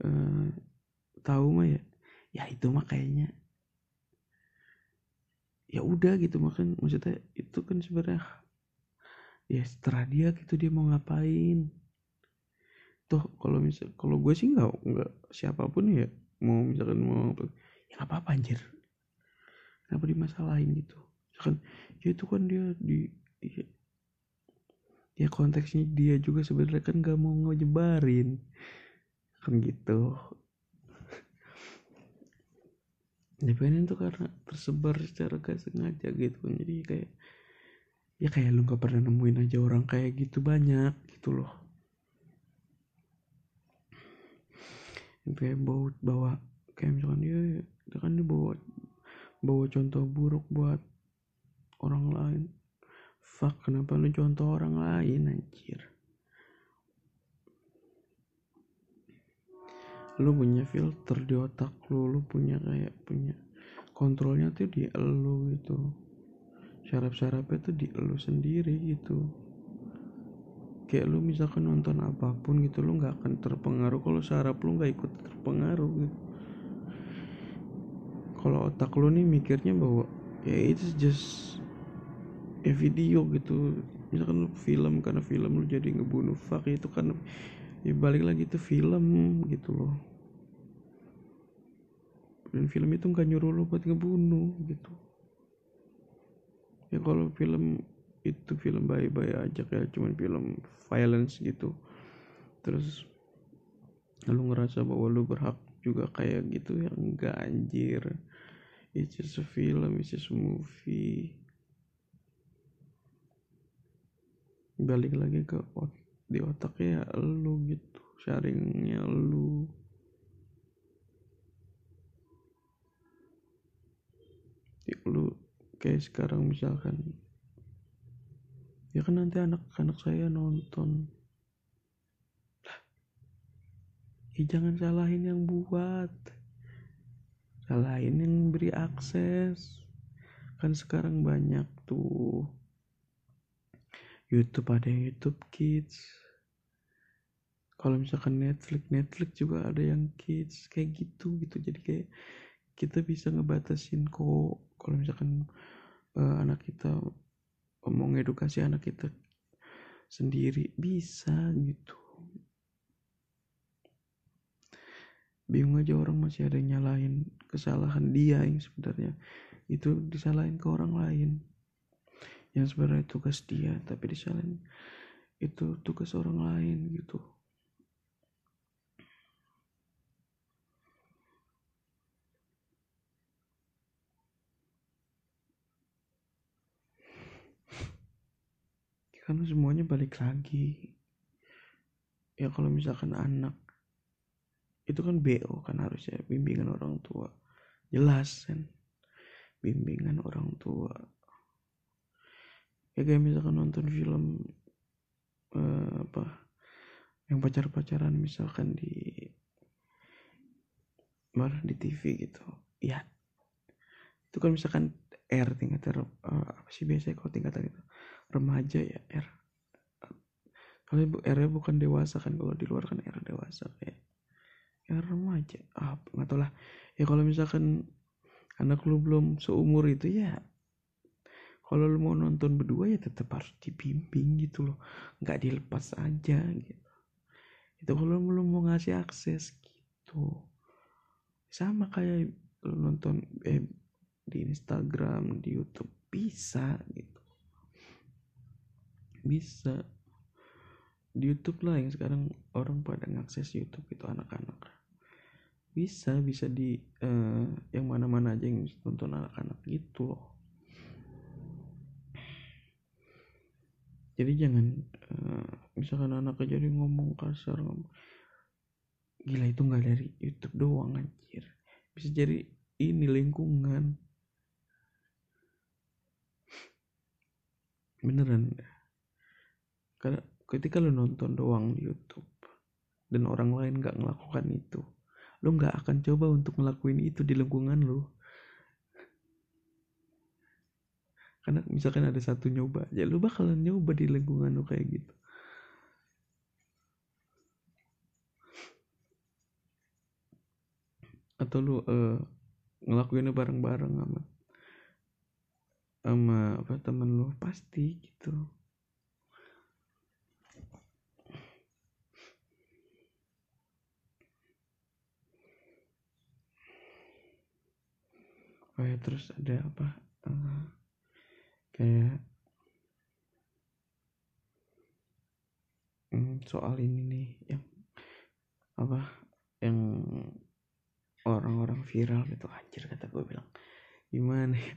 [0.00, 0.48] uh,
[1.20, 1.80] tahu mah ya
[2.32, 3.28] ya itu mah kayaknya
[5.68, 6.40] ya udah gitu.
[6.40, 8.24] Makan maksudnya itu kan sebenarnya
[9.52, 11.68] ya setelah dia gitu dia mau ngapain?
[13.04, 16.08] Tuh kalau misal kalau gue sih nggak nggak siapa pun ya
[16.40, 17.36] mau misalkan mau
[17.92, 18.60] ya nggak apa-apa anjir.
[19.84, 20.96] Kenapa dimasalahin gitu
[21.40, 21.54] kan?
[22.04, 23.08] Ya itu kan dia di
[23.40, 23.64] ya,
[25.14, 28.38] ya konteksnya dia juga sebenarnya kan gak mau ngejebarin.
[29.42, 30.14] Kan gitu.
[33.42, 37.10] Independen tuh karena tersebar secara gak sengaja gitu jadi kayak
[38.22, 41.52] ya kayak lu gak pernah nemuin aja orang kayak gitu banyak gitu loh.
[45.34, 46.30] Kayak bawa bawa
[46.76, 48.60] kayak misalkan dia, dia kan dia bawa
[49.40, 50.80] bawa contoh buruk buat
[51.84, 52.44] orang lain.
[53.20, 55.80] Fuck kenapa lu contoh orang lain anjir?
[60.22, 63.34] Lu punya filter di otak lu lu punya kayak punya
[63.90, 65.74] kontrolnya tuh di lu gitu.
[66.86, 69.26] Syaraf-syarafnya tuh di lu sendiri gitu.
[70.86, 73.98] Kayak lu misalkan nonton apa pun gitu lu nggak akan terpengaruh.
[74.04, 76.18] Kalau syaraf lu nggak ikut terpengaruh gitu.
[78.38, 80.04] Kalau otak lu nih mikirnya bahwa
[80.44, 81.53] ya itu just
[82.64, 83.76] ya video gitu.
[84.08, 87.12] Misalkan lu film karena film lu jadi ngebunuh fuck itu kan
[87.84, 89.04] ya balik lagi itu film
[89.52, 89.94] gitu loh.
[92.48, 94.92] Dan film itu nggak nyuruh lo buat ngebunuh gitu.
[96.88, 97.84] Ya kalau film
[98.24, 100.44] itu film baik-baik aja kayak cuman film
[100.88, 101.76] violence gitu.
[102.64, 103.04] Terus
[104.24, 108.00] lu ngerasa bahwa lu berhak juga kayak gitu ya enggak anjir.
[108.94, 111.43] It's just a film it's just a movie
[114.78, 115.58] balik lagi ke
[116.26, 119.68] di otaknya ya lu gitu sharingnya lu.
[124.84, 125.32] Ya, lu
[125.80, 127.16] kayak sekarang misalkan
[128.96, 131.08] ya kan nanti anak-anak saya nonton.
[132.64, 132.80] Lah
[134.36, 136.12] ya jangan salahin yang buat.
[137.64, 139.84] Salahin yang beri akses.
[140.60, 142.48] Kan sekarang banyak tuh
[144.32, 146.00] YouTube ada YouTube Kids.
[147.76, 151.60] Kalau misalkan Netflix Netflix juga ada yang kids kayak gitu gitu.
[151.60, 152.06] Jadi kayak
[152.78, 154.56] kita bisa ngebatasin kok.
[154.80, 155.44] Kalau misalkan
[156.16, 156.96] uh, anak kita
[157.84, 159.12] mau ngedukasi anak kita
[160.08, 161.98] sendiri bisa gitu.
[165.44, 169.12] Bingung aja orang masih ada yang nyalahin kesalahan dia yang sebenarnya.
[169.68, 171.30] Itu disalahin ke orang lain
[172.54, 174.62] yang sebenarnya tugas dia tapi disalahin
[175.42, 177.18] itu tugas orang lain gitu.
[189.24, 190.94] Karena semuanya balik lagi.
[192.36, 193.56] Ya kalau misalkan anak
[194.84, 197.32] itu kan BO kan harusnya bimbingan orang tua.
[197.88, 198.68] Jelas kan
[199.64, 200.92] bimbingan orang tua
[202.94, 204.38] ya kayak misalkan nonton film
[205.58, 206.24] uh, apa
[207.30, 209.10] yang pacar-pacaran misalkan di
[211.34, 212.44] malah di TV gitu.
[212.78, 213.02] Ya
[214.30, 214.94] itu kan misalkan
[215.30, 217.80] R tingkat uh, apa sih biasanya kalau tingkatan itu?
[218.30, 219.26] Remaja ya R.
[220.84, 223.98] Kalau ibu R nya bukan dewasa kan kalau di luar kan R dewasa kayak
[224.84, 226.52] ya remaja ah nggak tahu lah.
[226.94, 227.88] Ya kalau misalkan
[228.60, 230.38] anak lu belum seumur itu ya
[231.64, 234.78] kalau lu mau nonton berdua ya tetap harus dibimbing gitu loh.
[235.24, 236.88] Nggak dilepas aja gitu.
[237.80, 240.44] Itu kalau lu mau ngasih akses gitu.
[241.48, 242.28] Sama kayak
[242.68, 243.64] lu nonton eh,
[244.28, 245.88] di Instagram di YouTube.
[246.12, 247.20] Bisa gitu.
[249.24, 249.80] Bisa.
[251.16, 254.68] Di YouTube lah yang sekarang orang pada ngakses YouTube itu anak-anak.
[255.72, 260.33] Bisa bisa di uh, yang mana-mana aja yang nonton anak-anak gitu loh
[264.14, 264.66] jadi jangan
[265.10, 267.58] uh, misalkan anak jadi ngomong kasar
[269.24, 271.44] gila itu nggak dari YouTube doang anjir.
[271.96, 272.44] Bisa jadi
[272.78, 273.96] ini lingkungan.
[278.04, 278.52] Beneran.
[279.96, 282.28] Karena ketika lu nonton doang di YouTube
[283.08, 284.82] dan orang lain gak ngelakukan itu
[285.44, 288.04] lu gak akan coba untuk ngelakuin itu di lingkungan lu
[291.44, 295.14] karena misalkan ada satu nyoba ya lu bakalan nyoba di lingkungan lu kayak gitu.
[301.36, 302.16] Atau lu uh,
[302.88, 304.20] ngelakuinnya bareng-bareng sama
[306.04, 308.32] sama apa temen lu pasti gitu.
[318.74, 319.86] Oh ya terus ada apa
[320.26, 320.83] uh,
[321.74, 322.22] kayak
[326.14, 327.64] um, soal ini nih yang
[328.78, 329.00] apa
[329.58, 329.78] yang
[331.26, 333.48] orang-orang viral gitu anjir kata gue bilang
[334.10, 334.74] gimana ya?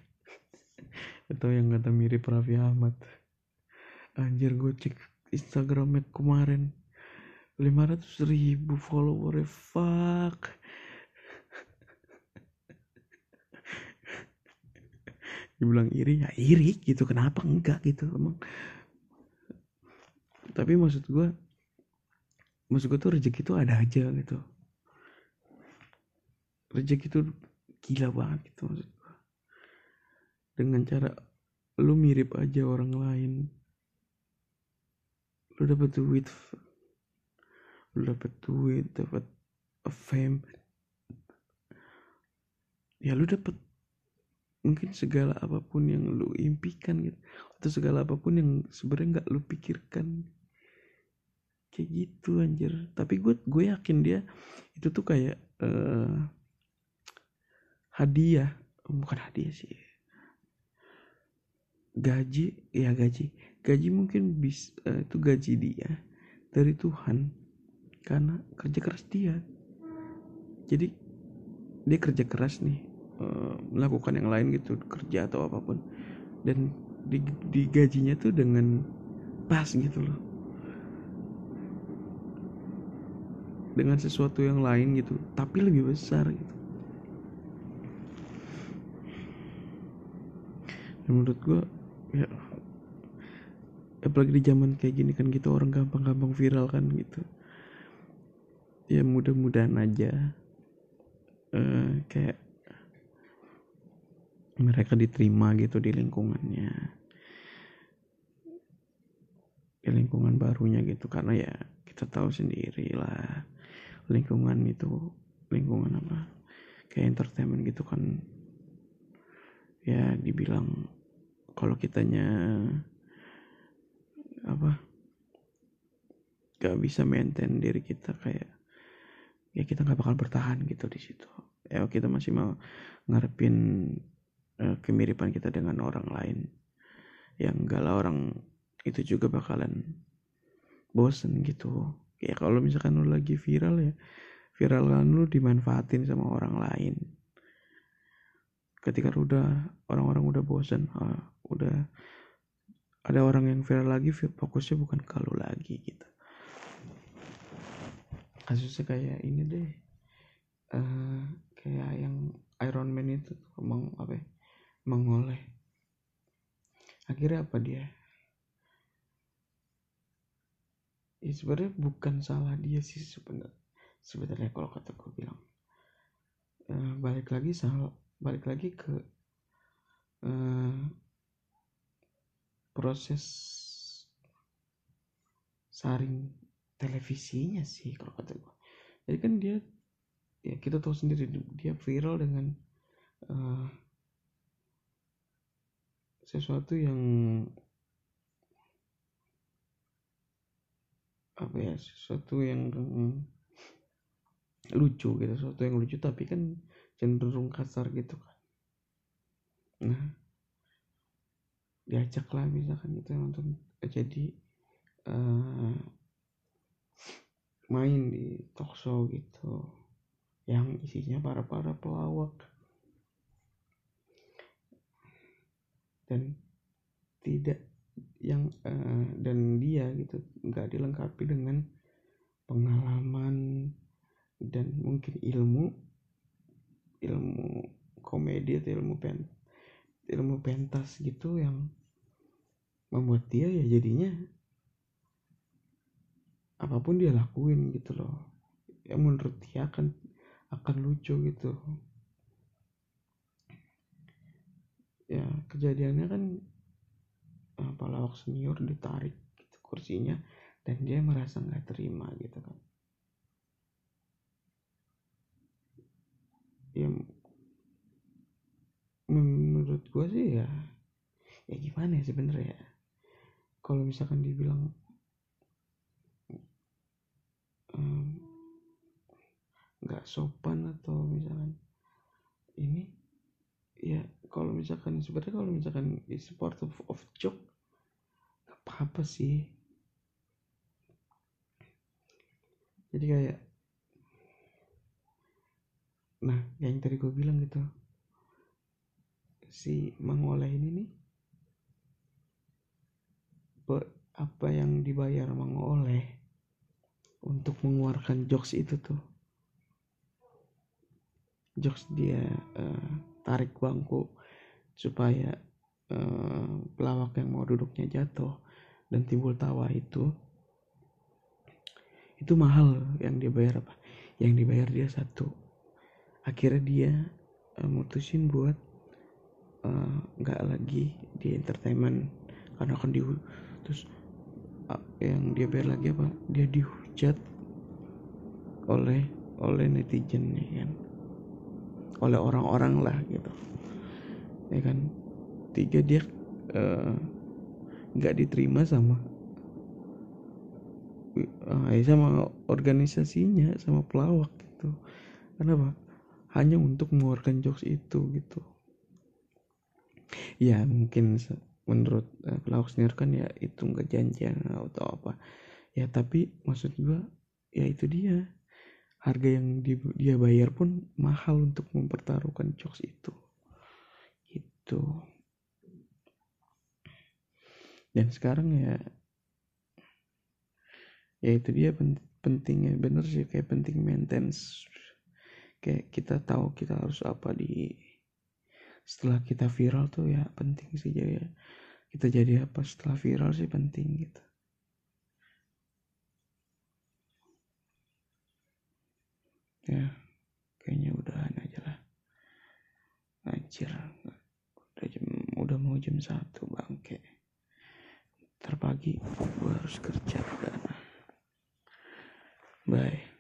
[1.34, 2.98] atau yang kata mirip Raffi Ahmad
[4.18, 4.98] anjir gue cek
[5.30, 6.74] Instagramnya kemarin
[7.58, 10.50] 500 ribu follower fuck
[15.58, 18.38] dibilang iri ya iri gitu kenapa enggak gitu emang.
[20.54, 21.28] Tapi maksud gue
[22.70, 24.38] maksud gue tuh rezeki tuh ada aja gitu.
[26.72, 27.24] Rezeki tuh
[27.82, 29.14] gila banget gitu maksud gue
[30.58, 31.14] dengan cara
[31.78, 33.34] lu mirip aja orang lain
[35.58, 36.26] lu dapat duit
[37.94, 39.22] lu dapat duit dapat
[39.88, 40.42] fame
[42.98, 43.54] ya lu dapat
[44.68, 47.16] mungkin segala apa pun yang lu impikan gitu
[47.56, 50.08] atau segala apa pun yang sebenarnya nggak lu pikirkan.
[51.72, 52.74] Kayak gitu anjir.
[52.92, 54.20] Tapi gue gue yakin dia
[54.76, 56.28] itu tuh kayak uh,
[57.96, 58.52] hadiah.
[58.84, 59.80] Bukan hadiah sih.
[61.96, 63.32] Gaji ya gaji.
[63.64, 65.90] Gaji mungkin bis uh, itu gaji dia
[66.52, 67.32] dari Tuhan.
[68.04, 69.40] Karena kerja keras dia.
[70.68, 70.92] Jadi
[71.88, 72.87] dia kerja keras nih
[73.22, 75.78] uh, melakukan yang lain gitu kerja atau apa pun.
[76.46, 76.72] Dan
[77.08, 78.84] di, di gajinya tuh dengan
[79.48, 80.20] pas gitu loh.
[83.78, 86.56] Dengan sesuatu yang lain gitu tapi lebih besar gitu.
[91.06, 91.62] Dan menurut gue
[92.18, 92.28] ya
[94.04, 97.22] apalagi di zaman kayak gini kan gitu orang gampang-gampang viral kan gitu.
[98.88, 100.32] Ya mudah-mudahan aja
[101.54, 102.47] uh, kayak
[104.62, 106.72] mereka diterima gitu di lingkungannya.
[109.82, 111.54] Di lingkungan barunya gitu karena ya
[111.88, 113.46] kita tahu sendiri lah
[114.12, 115.12] lingkungan itu
[115.50, 116.28] lingkungan apa
[116.92, 118.22] kayak entertainment gitu kan.
[119.88, 120.90] Ya dibilang
[121.56, 122.28] kalau kitanya
[124.48, 124.80] apa
[126.58, 128.50] gak bisa maintain diri kita kayak
[129.58, 131.30] ya kita nggak bakal bertahan gitu di situ.
[131.66, 132.54] Ya kita masih mau
[133.10, 133.90] ngarepin
[134.62, 136.38] uh, kemiripan kita dengan orang lain.
[137.38, 138.34] Yang lah orang
[138.86, 139.84] itu juga bakalan
[140.94, 141.94] bosen gitu.
[142.18, 143.94] Ya kalau misalkan lu lagi viral ya
[144.58, 146.96] viral kan lu dimanfaatin sama orang lain.
[148.82, 151.22] Ketika udah orang-orang udah bosan uh,
[151.54, 151.86] udah
[153.08, 156.08] ada orang yang viral lagi fokusnya bukan kalau lagi gitu.
[158.48, 159.70] Kasusnya kayak ini deh
[160.74, 161.22] uh,
[161.60, 162.34] kayak yang
[162.64, 164.24] Iron Man itu emang apa ya,
[164.88, 165.44] mengoleh.
[167.12, 167.84] Akhirnya apa dia?
[171.20, 173.60] Ya sebenarnya bukan salah dia sih sebenarnya.
[174.00, 175.40] Sebenarnya kalau kata gue bilang
[176.72, 178.94] uh, balik lagi salah balik lagi ke
[180.26, 180.80] uh,
[182.74, 183.24] proses
[185.70, 186.34] saring
[186.78, 188.54] televisinya sih kalau kata gue
[189.06, 189.58] jadi kan dia
[190.42, 192.54] ya kita tahu sendiri dia viral dengan
[193.30, 193.66] uh,
[196.28, 197.00] sesuatu yang
[201.40, 202.74] apa ya sesuatu yang
[204.76, 206.60] lucu gitu sesuatu yang lucu tapi kan
[207.00, 208.36] cenderung kasar gitu kan.
[209.88, 210.04] Nah
[211.88, 214.36] diajak lah misalkan gitu nonton jadi
[215.08, 215.72] uh,
[217.72, 219.64] main di talk show gitu
[220.44, 222.36] yang isinya para para pelawak
[226.08, 226.36] dan
[227.22, 227.60] tidak
[228.22, 231.62] yang uh, dan dia gitu nggak dilengkapi dengan
[232.48, 233.70] pengalaman
[234.40, 235.66] dan mungkin ilmu
[237.04, 237.48] ilmu
[238.02, 239.28] komedi atau ilmu pen
[240.08, 241.68] ilmu pentas gitu yang
[242.90, 244.16] membuat dia ya jadinya
[246.58, 248.34] apa pun dia lakuin gitu loh.
[248.88, 249.94] Ya menurut dia akan
[250.50, 251.54] akan lucu gitu
[255.08, 256.24] ya kejadiannya kan
[257.64, 260.20] uh, pelawak senior ditarik gitu kursinya
[260.68, 262.58] dan dia merasa nggak terima gitu kan.
[266.76, 266.92] Ya
[269.08, 270.50] menurut gue sih ya
[271.48, 272.04] ya gimana ya
[272.44, 272.60] ya.
[273.64, 274.76] Kalau misalkan dibilang
[279.80, 281.56] nggak um, sopan atau misalkan
[282.60, 282.97] ini
[283.82, 286.74] ya kalau misalkan sebenarnya kalau misalkan is part of,
[287.18, 287.38] joke
[288.48, 289.48] apa apa sih.
[292.92, 293.38] Jadi kayak
[296.18, 297.62] nah yang tadi gue bilang gitu
[299.54, 300.90] si mangoleh ini nih
[304.18, 306.02] apa yang dibayar mangoleh
[307.22, 308.98] untuk mengeluarkan jokes itu tuh?
[311.58, 312.22] Jokes dia
[312.58, 312.92] uh,
[313.28, 314.08] tarik bangku
[314.80, 315.36] supaya
[315.92, 318.40] uh, pelawak yang mau duduknya jatuh
[318.88, 320.16] dan timbul tawa itu
[322.18, 323.76] itu mahal yang dia bayar apa?
[324.18, 325.30] Yang dibayar dia satu.
[326.26, 326.92] Akhirnya dia
[327.60, 328.56] uh, mutusin buat
[330.18, 332.08] nggak uh, lagi di entertainment
[332.56, 333.04] karena akan di
[333.68, 333.84] terus
[334.72, 336.08] uh, yang dia bayar lagi apa?
[336.32, 337.18] Dia dihujat
[338.72, 339.04] oleh
[339.38, 340.87] oleh netizen ya kan
[342.04, 343.32] oleh orang-orang lah gitu.
[344.54, 344.78] Ya kan?
[345.52, 346.02] Tiga dia
[346.54, 346.96] eh,
[347.98, 349.02] nggak uh, diterima sama
[351.50, 354.78] uh, sama organisasinya sama pelawak gitu.
[355.38, 355.74] Kenapa?
[356.38, 358.42] Hanya untuk mengeluarkan jokes itu gitu.
[360.38, 361.18] Ya mungkin
[361.66, 365.18] menurut uh, pelawak sendiri kan ya itu nggak janjian atau apa.
[365.74, 367.02] Ya tapi maksud gua
[367.54, 368.30] ya itu dia
[369.08, 369.64] harga yang
[369.96, 373.16] dia bayar pun mahal untuk mempertaruhkan jokes itu.
[374.28, 374.84] Itu
[377.96, 378.76] dan sekarang ya
[381.24, 381.74] ya itu dia
[382.22, 384.68] pentingnya bener sih kayak penting maintenance.
[385.64, 387.74] Kayak kita tahu kita harus apa di
[388.88, 391.20] setelah kita viral tuh ya penting sih jadi
[391.92, 394.27] kita jadi apa setelah viral sih penting gitu
[399.68, 399.86] ya
[400.60, 401.78] kayaknya udahan aja lah.
[403.28, 403.72] Anjir
[404.76, 405.06] udah jam
[405.36, 407.04] udah mau jam satu bangke.
[408.40, 410.20] Terpagi gua gue harus kerja
[412.68, 413.17] bye.